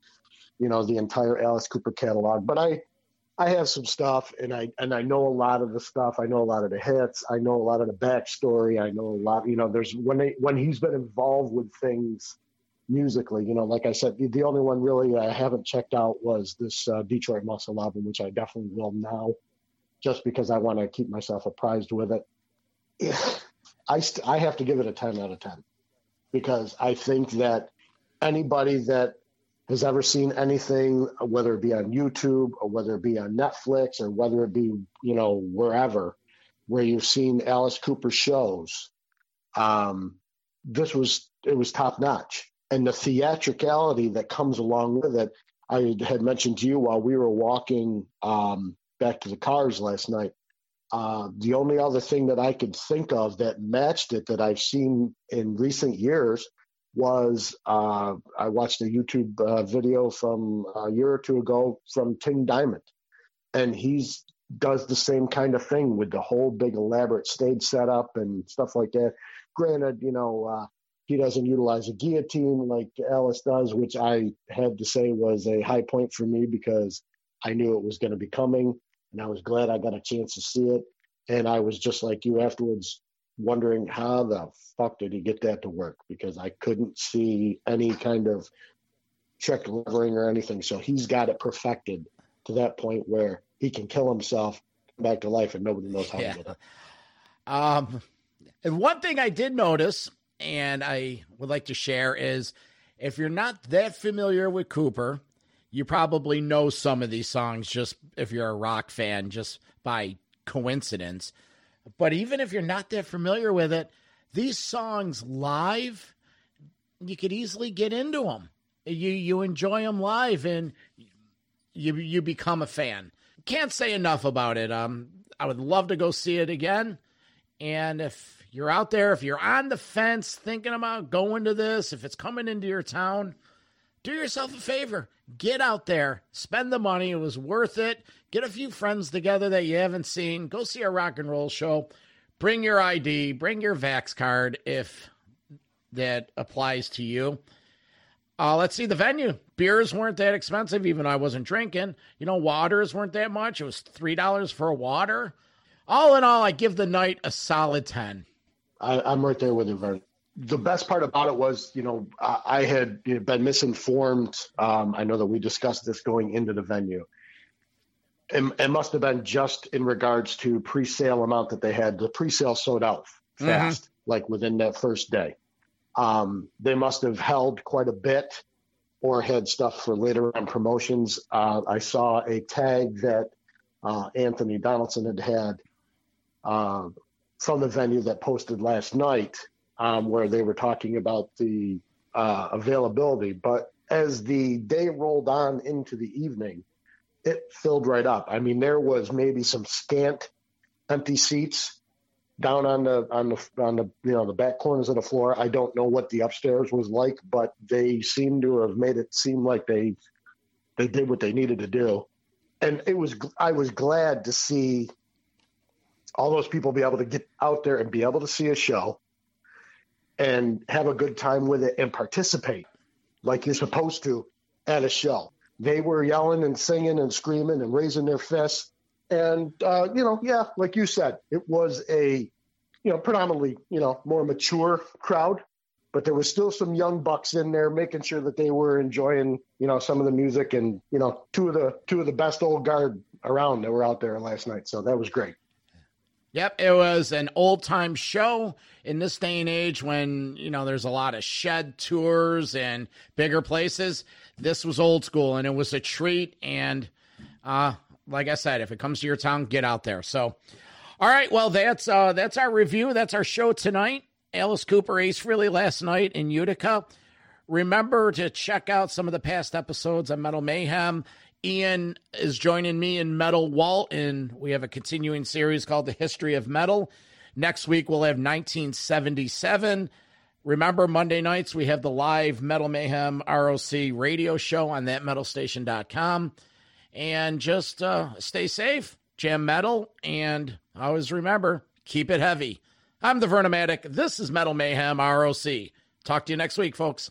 you 0.58 0.68
know, 0.68 0.84
the 0.84 0.96
entire 0.96 1.38
Alice 1.38 1.68
Cooper 1.68 1.92
catalog, 1.92 2.44
but 2.46 2.58
I, 2.58 2.82
I 3.38 3.50
have 3.50 3.68
some 3.68 3.84
stuff 3.84 4.32
and 4.40 4.54
I 4.54 4.68
and 4.78 4.94
I 4.94 5.02
know 5.02 5.26
a 5.26 5.28
lot 5.28 5.60
of 5.60 5.72
the 5.72 5.80
stuff. 5.80 6.20
I 6.20 6.26
know 6.26 6.38
a 6.38 6.44
lot 6.44 6.62
of 6.62 6.70
the 6.70 6.78
hits. 6.78 7.24
I 7.28 7.38
know 7.38 7.56
a 7.56 7.64
lot 7.64 7.80
of 7.80 7.88
the 7.88 7.92
backstory. 7.92 8.80
I 8.80 8.90
know 8.90 9.06
a 9.06 9.20
lot, 9.20 9.48
you 9.48 9.56
know, 9.56 9.68
there's 9.68 9.92
when 9.92 10.18
they 10.18 10.36
when 10.38 10.56
he's 10.56 10.78
been 10.78 10.94
involved 10.94 11.52
with 11.52 11.74
things 11.80 12.36
musically. 12.88 13.44
You 13.44 13.54
know, 13.54 13.64
like 13.64 13.86
I 13.86 13.92
said, 13.92 14.18
the, 14.18 14.28
the 14.28 14.44
only 14.44 14.60
one 14.60 14.80
really 14.80 15.16
I 15.16 15.32
haven't 15.32 15.66
checked 15.66 15.94
out 15.94 16.16
was 16.22 16.56
this 16.58 16.86
uh, 16.88 17.02
Detroit 17.02 17.44
Muscle 17.44 17.80
album, 17.80 18.04
which 18.04 18.20
I 18.20 18.30
definitely 18.30 18.70
will 18.72 18.92
now, 18.92 19.34
just 20.02 20.24
because 20.24 20.50
I 20.50 20.58
want 20.58 20.78
to 20.78 20.88
keep 20.88 21.08
myself 21.08 21.46
apprised 21.46 21.92
with 21.92 22.12
it. 22.12 22.26
Yeah, 22.98 23.18
I 23.88 24.00
st- 24.00 24.26
I 24.26 24.38
have 24.38 24.56
to 24.58 24.64
give 24.64 24.80
it 24.80 24.86
a 24.86 24.92
ten 24.92 25.18
out 25.18 25.30
of 25.30 25.40
ten 25.40 25.64
because 26.32 26.74
I 26.80 26.94
think 26.94 27.30
that 27.32 27.70
anybody 28.20 28.78
that 28.84 29.14
has 29.68 29.82
ever 29.82 30.02
seen 30.02 30.32
anything, 30.32 31.08
whether 31.20 31.54
it 31.54 31.62
be 31.62 31.72
on 31.72 31.92
YouTube 31.92 32.50
or 32.60 32.68
whether 32.68 32.96
it 32.96 33.02
be 33.02 33.18
on 33.18 33.36
Netflix 33.36 34.00
or 34.00 34.10
whether 34.10 34.44
it 34.44 34.52
be 34.52 34.74
you 35.02 35.14
know 35.14 35.40
wherever, 35.42 36.16
where 36.66 36.84
you've 36.84 37.04
seen 37.04 37.42
Alice 37.46 37.78
Cooper 37.78 38.10
shows, 38.10 38.90
um, 39.56 40.16
this 40.64 40.94
was 40.94 41.30
it 41.44 41.56
was 41.56 41.72
top 41.72 41.98
notch, 42.00 42.50
and 42.74 42.84
the 42.84 42.92
theatricality 42.92 44.08
that 44.08 44.28
comes 44.28 44.58
along 44.58 45.00
with 45.00 45.16
it. 45.16 45.30
I 45.70 45.94
had 46.04 46.22
mentioned 46.22 46.58
to 46.58 46.66
you 46.66 46.78
while 46.78 47.00
we 47.00 47.16
were 47.16 47.30
walking 47.30 48.06
um, 48.20 48.76
back 48.98 49.20
to 49.20 49.28
the 49.28 49.36
cars 49.36 49.80
last 49.80 50.10
night. 50.10 50.32
Uh, 50.92 51.28
the 51.38 51.54
only 51.54 51.78
other 51.78 52.00
thing 52.00 52.26
that 52.26 52.38
I 52.38 52.52
could 52.52 52.74
think 52.74 53.12
of 53.12 53.38
that 53.38 53.62
matched 53.62 54.12
it 54.12 54.26
that 54.26 54.40
I've 54.40 54.58
seen 54.58 55.14
in 55.30 55.56
recent 55.56 55.98
years 55.98 56.46
was 56.96 57.56
uh, 57.64 58.14
I 58.38 58.48
watched 58.48 58.82
a 58.82 58.84
YouTube 58.84 59.40
uh, 59.40 59.62
video 59.62 60.10
from 60.10 60.66
a 60.74 60.90
year 60.90 61.10
or 61.10 61.18
two 61.18 61.38
ago 61.38 61.80
from 61.92 62.18
King 62.18 62.44
Diamond, 62.44 62.82
and 63.52 63.74
he's 63.74 64.24
does 64.58 64.86
the 64.86 64.96
same 64.96 65.26
kind 65.26 65.54
of 65.54 65.66
thing 65.66 65.96
with 65.96 66.10
the 66.10 66.20
whole 66.20 66.50
big 66.50 66.74
elaborate 66.74 67.26
stage 67.26 67.62
setup 67.62 68.10
and 68.16 68.48
stuff 68.48 68.76
like 68.76 68.92
that. 68.92 69.14
Granted, 69.56 69.98
you 70.02 70.12
know, 70.12 70.44
uh, 70.44 70.66
he 71.06 71.16
doesn't 71.16 71.46
utilize 71.46 71.88
a 71.88 71.92
guillotine 71.92 72.66
like 72.66 72.88
Alice 73.10 73.42
does, 73.42 73.74
which 73.74 73.96
I 73.96 74.32
had 74.48 74.78
to 74.78 74.84
say 74.84 75.12
was 75.12 75.46
a 75.46 75.60
high 75.60 75.82
point 75.82 76.12
for 76.12 76.24
me 76.24 76.46
because 76.46 77.02
I 77.44 77.52
knew 77.52 77.76
it 77.76 77.84
was 77.84 77.98
going 77.98 78.12
to 78.12 78.16
be 78.16 78.26
coming, 78.26 78.78
and 79.12 79.20
I 79.20 79.26
was 79.26 79.42
glad 79.42 79.68
I 79.68 79.78
got 79.78 79.94
a 79.94 80.00
chance 80.00 80.34
to 80.34 80.40
see 80.40 80.68
it. 80.68 80.82
And 81.28 81.48
I 81.48 81.60
was 81.60 81.78
just 81.78 82.02
like 82.02 82.24
you 82.24 82.40
afterwards, 82.40 83.00
wondering 83.38 83.86
how 83.86 84.24
the 84.24 84.48
fuck 84.76 84.98
did 84.98 85.12
he 85.12 85.20
get 85.20 85.40
that 85.42 85.62
to 85.62 85.68
work 85.68 85.96
because 86.08 86.38
I 86.38 86.50
couldn't 86.50 86.98
see 86.98 87.60
any 87.66 87.90
kind 87.90 88.28
of 88.28 88.48
check 89.38 89.66
levering 89.68 90.16
or 90.16 90.28
anything. 90.28 90.62
So 90.62 90.78
he's 90.78 91.06
got 91.06 91.28
it 91.28 91.38
perfected 91.38 92.06
to 92.46 92.52
that 92.54 92.78
point 92.78 93.08
where 93.08 93.42
he 93.58 93.70
can 93.70 93.88
kill 93.88 94.08
himself 94.08 94.62
back 94.98 95.22
to 95.22 95.28
life 95.28 95.54
and 95.54 95.64
nobody 95.64 95.88
knows 95.88 96.10
how 96.10 96.20
yeah. 96.20 96.32
to 96.32 96.38
get 96.38 96.46
it. 96.48 96.56
Um, 97.46 98.02
and 98.62 98.78
one 98.78 99.00
thing 99.00 99.18
I 99.18 99.28
did 99.28 99.54
notice 99.54 100.10
and 100.40 100.82
I 100.82 101.24
would 101.38 101.48
like 101.48 101.66
to 101.66 101.74
share 101.74 102.14
is 102.14 102.52
if 102.98 103.18
you're 103.18 103.28
not 103.28 103.62
that 103.64 103.96
familiar 103.96 104.48
with 104.48 104.68
Cooper, 104.68 105.20
you 105.70 105.84
probably 105.84 106.40
know 106.40 106.70
some 106.70 107.02
of 107.02 107.10
these 107.10 107.28
songs 107.28 107.68
just 107.68 107.96
if 108.16 108.32
you're 108.32 108.48
a 108.48 108.54
rock 108.54 108.90
fan, 108.90 109.30
just 109.30 109.58
by 109.82 110.16
coincidence. 110.46 111.32
But 111.98 112.12
even 112.12 112.40
if 112.40 112.52
you're 112.52 112.62
not 112.62 112.90
that 112.90 113.06
familiar 113.06 113.52
with 113.52 113.72
it, 113.72 113.90
these 114.32 114.58
songs 114.58 115.22
live, 115.22 116.14
you 117.00 117.16
could 117.16 117.32
easily 117.32 117.70
get 117.70 117.92
into 117.92 118.22
them. 118.24 118.50
You 118.86 119.10
you 119.10 119.42
enjoy 119.42 119.82
them 119.82 120.00
live, 120.00 120.44
and 120.44 120.72
you 121.72 121.96
you 121.96 122.22
become 122.22 122.62
a 122.62 122.66
fan. 122.66 123.12
Can't 123.44 123.72
say 123.72 123.92
enough 123.94 124.24
about 124.24 124.56
it. 124.56 124.70
Um, 124.70 125.08
I 125.38 125.46
would 125.46 125.58
love 125.58 125.88
to 125.88 125.96
go 125.96 126.10
see 126.10 126.38
it 126.38 126.50
again. 126.50 126.98
And 127.60 128.00
if 128.00 128.33
you're 128.54 128.70
out 128.70 128.90
there, 128.90 129.12
if 129.12 129.22
you're 129.24 129.38
on 129.38 129.68
the 129.68 129.76
fence 129.76 130.36
thinking 130.36 130.72
about 130.72 131.10
going 131.10 131.44
to 131.44 131.54
this, 131.54 131.92
if 131.92 132.04
it's 132.04 132.14
coming 132.14 132.46
into 132.46 132.68
your 132.68 132.84
town, 132.84 133.34
do 134.04 134.12
yourself 134.12 134.54
a 134.54 134.60
favor. 134.60 135.08
Get 135.36 135.60
out 135.60 135.86
there, 135.86 136.22
spend 136.30 136.72
the 136.72 136.78
money. 136.78 137.10
It 137.10 137.16
was 137.16 137.36
worth 137.36 137.78
it. 137.78 138.04
Get 138.30 138.44
a 138.44 138.48
few 138.48 138.70
friends 138.70 139.10
together 139.10 139.48
that 139.48 139.64
you 139.64 139.76
haven't 139.76 140.06
seen. 140.06 140.48
Go 140.48 140.62
see 140.62 140.82
a 140.82 140.90
rock 140.90 141.18
and 141.18 141.28
roll 141.28 141.48
show. 141.48 141.88
Bring 142.38 142.62
your 142.62 142.80
ID, 142.80 143.32
bring 143.32 143.60
your 143.60 143.74
Vax 143.74 144.14
card 144.14 144.58
if 144.64 145.10
that 145.92 146.30
applies 146.36 146.90
to 146.90 147.02
you. 147.02 147.38
Uh, 148.38 148.56
let's 148.56 148.76
see 148.76 148.86
the 148.86 148.94
venue. 148.94 149.38
Beers 149.56 149.94
weren't 149.94 150.18
that 150.18 150.34
expensive, 150.34 150.86
even 150.86 151.04
though 151.04 151.10
I 151.10 151.16
wasn't 151.16 151.46
drinking. 151.46 151.94
You 152.18 152.26
know, 152.26 152.36
waters 152.36 152.94
weren't 152.94 153.14
that 153.14 153.30
much. 153.30 153.60
It 153.60 153.64
was 153.64 153.80
three 153.80 154.14
dollars 154.14 154.50
for 154.50 154.68
a 154.68 154.74
water. 154.74 155.34
All 155.88 156.14
in 156.16 156.24
all, 156.24 156.42
I 156.42 156.52
give 156.52 156.76
the 156.76 156.86
night 156.86 157.18
a 157.24 157.30
solid 157.30 157.86
ten. 157.86 158.26
I, 158.84 159.12
am 159.12 159.24
right 159.24 159.38
there 159.38 159.54
with 159.54 159.68
you, 159.68 159.76
Vern. 159.76 160.02
The 160.36 160.58
best 160.58 160.88
part 160.88 161.02
about 161.02 161.28
it 161.28 161.36
was, 161.36 161.70
you 161.74 161.82
know, 161.82 162.08
I, 162.20 162.40
I 162.44 162.64
had 162.64 163.00
you 163.06 163.14
know, 163.14 163.20
been 163.20 163.44
misinformed. 163.44 164.36
Um, 164.58 164.94
I 164.96 165.04
know 165.04 165.16
that 165.16 165.26
we 165.26 165.38
discussed 165.38 165.86
this 165.86 166.02
going 166.02 166.34
into 166.34 166.52
the 166.52 166.62
venue. 166.62 167.06
It, 168.30 168.42
it, 168.58 168.68
must 168.68 168.92
have 168.92 169.00
been 169.00 169.24
just 169.24 169.66
in 169.68 169.84
regards 169.84 170.36
to 170.38 170.60
pre-sale 170.60 171.22
amount 171.22 171.50
that 171.50 171.60
they 171.60 171.72
had. 171.72 171.98
The 171.98 172.08
pre-sale 172.08 172.56
sold 172.56 172.82
out 172.82 173.06
fast, 173.36 173.84
mm-hmm. 173.84 174.10
like 174.10 174.28
within 174.28 174.58
that 174.58 174.76
first 174.76 175.10
day. 175.10 175.36
Um, 175.96 176.48
they 176.60 176.74
must 176.74 177.02
have 177.02 177.20
held 177.20 177.62
quite 177.62 177.88
a 177.88 177.92
bit 177.92 178.42
or 179.00 179.20
had 179.20 179.46
stuff 179.46 179.84
for 179.84 179.94
later 179.94 180.36
on 180.36 180.46
promotions. 180.46 181.20
Uh, 181.30 181.60
I 181.68 181.78
saw 181.78 182.22
a 182.24 182.40
tag 182.40 183.02
that 183.02 183.28
uh, 183.82 184.08
Anthony 184.14 184.58
Donaldson 184.58 185.04
had 185.04 185.20
had 185.20 185.56
uh, 186.42 186.88
from 187.44 187.60
the 187.60 187.68
venue 187.68 188.00
that 188.00 188.22
posted 188.22 188.62
last 188.62 188.94
night, 188.94 189.36
um, 189.78 190.08
where 190.08 190.28
they 190.28 190.40
were 190.40 190.54
talking 190.54 190.96
about 190.96 191.28
the 191.36 191.78
uh, 192.14 192.48
availability. 192.52 193.32
But 193.32 193.70
as 193.90 194.22
the 194.22 194.56
day 194.56 194.88
rolled 194.88 195.28
on 195.28 195.60
into 195.66 195.96
the 195.96 196.10
evening, 196.24 196.64
it 197.22 197.42
filled 197.52 197.86
right 197.86 198.06
up. 198.06 198.28
I 198.30 198.38
mean, 198.38 198.60
there 198.60 198.80
was 198.80 199.12
maybe 199.12 199.42
some 199.42 199.66
scant 199.66 200.30
empty 200.88 201.16
seats 201.16 201.78
down 202.40 202.64
on 202.64 202.84
the 202.84 203.06
on 203.10 203.28
the 203.28 203.48
on 203.58 203.76
the 203.76 203.90
you 204.02 204.12
know 204.12 204.26
the 204.26 204.32
back 204.32 204.58
corners 204.58 204.88
of 204.88 204.94
the 204.94 205.02
floor. 205.02 205.38
I 205.38 205.48
don't 205.48 205.76
know 205.76 205.84
what 205.84 206.08
the 206.08 206.20
upstairs 206.20 206.72
was 206.72 206.88
like, 206.88 207.18
but 207.28 207.52
they 207.62 208.00
seem 208.00 208.40
to 208.40 208.60
have 208.60 208.76
made 208.76 208.96
it 208.96 209.14
seem 209.14 209.44
like 209.44 209.66
they 209.66 209.96
they 210.78 210.88
did 210.88 211.10
what 211.10 211.20
they 211.20 211.34
needed 211.34 211.58
to 211.58 211.66
do. 211.66 212.06
And 212.62 212.82
it 212.86 212.96
was 212.96 213.14
I 213.38 213.52
was 213.52 213.70
glad 213.70 214.24
to 214.24 214.32
see 214.32 214.88
all 216.14 216.30
those 216.30 216.48
people 216.48 216.72
be 216.72 216.82
able 216.82 216.98
to 216.98 217.04
get 217.04 217.28
out 217.40 217.64
there 217.64 217.78
and 217.78 217.90
be 217.90 218.02
able 218.02 218.20
to 218.20 218.28
see 218.28 218.48
a 218.48 218.54
show 218.54 219.00
and 220.18 220.64
have 220.68 220.86
a 220.86 220.94
good 220.94 221.16
time 221.16 221.46
with 221.46 221.64
it 221.64 221.74
and 221.78 221.92
participate 221.92 222.66
like 223.22 223.46
you're 223.46 223.54
supposed 223.54 224.04
to 224.04 224.26
at 224.66 224.84
a 224.84 224.88
show. 224.88 225.32
They 225.58 225.80
were 225.80 226.02
yelling 226.02 226.44
and 226.44 226.58
singing 226.58 226.98
and 226.98 227.12
screaming 227.12 227.62
and 227.62 227.72
raising 227.72 228.04
their 228.04 228.18
fists 228.18 228.70
and, 229.10 229.52
uh, 229.62 229.88
you 229.94 230.02
know, 230.02 230.20
yeah, 230.22 230.44
like 230.56 230.76
you 230.76 230.86
said, 230.86 231.18
it 231.30 231.48
was 231.48 231.82
a, 231.88 232.30
you 232.82 232.92
know, 232.92 232.98
predominantly, 232.98 233.56
you 233.70 233.80
know, 233.80 234.00
more 234.04 234.24
mature 234.24 234.80
crowd, 234.98 235.42
but 235.92 236.04
there 236.04 236.14
was 236.14 236.28
still 236.28 236.50
some 236.50 236.74
young 236.74 237.02
bucks 237.02 237.34
in 237.34 237.52
there 237.52 237.70
making 237.70 238.02
sure 238.02 238.20
that 238.22 238.36
they 238.36 238.50
were 238.50 238.80
enjoying, 238.80 239.38
you 239.58 239.66
know, 239.66 239.78
some 239.78 240.00
of 240.00 240.06
the 240.06 240.12
music 240.12 240.54
and, 240.54 240.80
you 240.90 240.98
know, 240.98 241.24
two 241.32 241.48
of 241.48 241.54
the 241.54 241.78
two 241.86 242.00
of 242.00 242.06
the 242.06 242.12
best 242.12 242.42
old 242.42 242.64
guard 242.64 243.02
around 243.22 243.62
that 243.62 243.70
were 243.70 243.84
out 243.84 244.00
there 244.00 244.18
last 244.18 244.46
night. 244.46 244.68
So 244.68 244.82
that 244.82 244.98
was 244.98 245.10
great. 245.10 245.34
Yep, 246.34 246.60
it 246.60 246.72
was 246.72 247.12
an 247.12 247.30
old 247.36 247.62
time 247.62 247.94
show 247.94 248.56
in 248.84 248.98
this 248.98 249.18
day 249.18 249.40
and 249.40 249.48
age 249.48 249.82
when, 249.82 250.36
you 250.36 250.50
know, 250.50 250.64
there's 250.64 250.84
a 250.84 250.90
lot 250.90 251.14
of 251.14 251.24
shed 251.24 251.78
tours 251.78 252.56
and 252.56 252.88
bigger 253.16 253.40
places. 253.40 254.04
This 254.36 254.64
was 254.64 254.80
old 254.80 255.04
school 255.04 255.36
and 255.36 255.46
it 255.46 255.54
was 255.54 255.72
a 255.72 255.80
treat 255.80 256.36
and 256.42 256.88
uh 257.44 257.74
like 258.06 258.28
I 258.28 258.34
said, 258.34 258.60
if 258.60 258.72
it 258.72 258.78
comes 258.78 259.00
to 259.00 259.06
your 259.06 259.16
town, 259.16 259.46
get 259.46 259.64
out 259.64 259.84
there. 259.84 260.02
So, 260.02 260.36
all 261.00 261.08
right, 261.08 261.30
well, 261.30 261.50
that's 261.50 261.88
uh, 261.88 262.12
that's 262.12 262.36
our 262.36 262.50
review. 262.50 262.92
That's 262.92 263.14
our 263.14 263.24
show 263.24 263.52
tonight. 263.52 264.04
Alice 264.32 264.64
Cooper 264.64 264.98
Ace 265.00 265.22
Frehley 265.22 265.50
last 265.50 265.82
night 265.82 266.12
in 266.12 266.30
Utica. 266.30 266.84
Remember 267.46 268.10
to 268.12 268.30
check 268.30 268.68
out 268.68 268.90
some 268.90 269.06
of 269.06 269.12
the 269.12 269.20
past 269.20 269.54
episodes 269.54 270.10
of 270.10 270.18
Metal 270.18 270.40
Mayhem. 270.40 271.04
Ian 271.44 271.96
is 272.14 272.38
joining 272.38 272.78
me 272.80 272.96
in 272.96 273.18
Metal 273.18 273.50
Walt, 273.50 273.92
and 273.92 274.32
we 274.32 274.52
have 274.52 274.62
a 274.62 274.68
continuing 274.68 275.26
series 275.26 275.66
called 275.66 275.84
The 275.84 275.92
History 275.92 276.34
of 276.34 276.48
Metal. 276.48 276.90
Next 277.36 277.68
week, 277.68 277.90
we'll 277.90 278.04
have 278.04 278.16
1977. 278.16 279.90
Remember, 280.42 280.88
Monday 280.88 281.20
nights, 281.20 281.54
we 281.54 281.66
have 281.66 281.82
the 281.82 281.90
live 281.90 282.40
Metal 282.40 282.68
Mayhem 282.68 283.22
ROC 283.28 283.72
radio 283.92 284.38
show 284.38 284.70
on 284.70 284.86
thatmetalstation.com 284.86 286.32
and 286.94 287.40
just 287.40 287.82
uh, 287.82 288.18
stay 288.18 288.46
safe, 288.46 288.96
jam 289.18 289.44
metal, 289.44 289.90
and 290.02 290.58
always 290.78 291.12
remember 291.12 291.66
keep 291.84 292.10
it 292.10 292.20
heavy. 292.20 292.62
I'm 293.02 293.20
the 293.20 293.26
Vernomatic. 293.26 293.82
This 293.82 294.18
is 294.18 294.30
Metal 294.30 294.54
Mayhem 294.54 294.98
ROC. 294.98 295.44
Talk 296.04 296.26
to 296.26 296.32
you 296.32 296.36
next 296.38 296.56
week, 296.56 296.74
folks. 296.74 297.10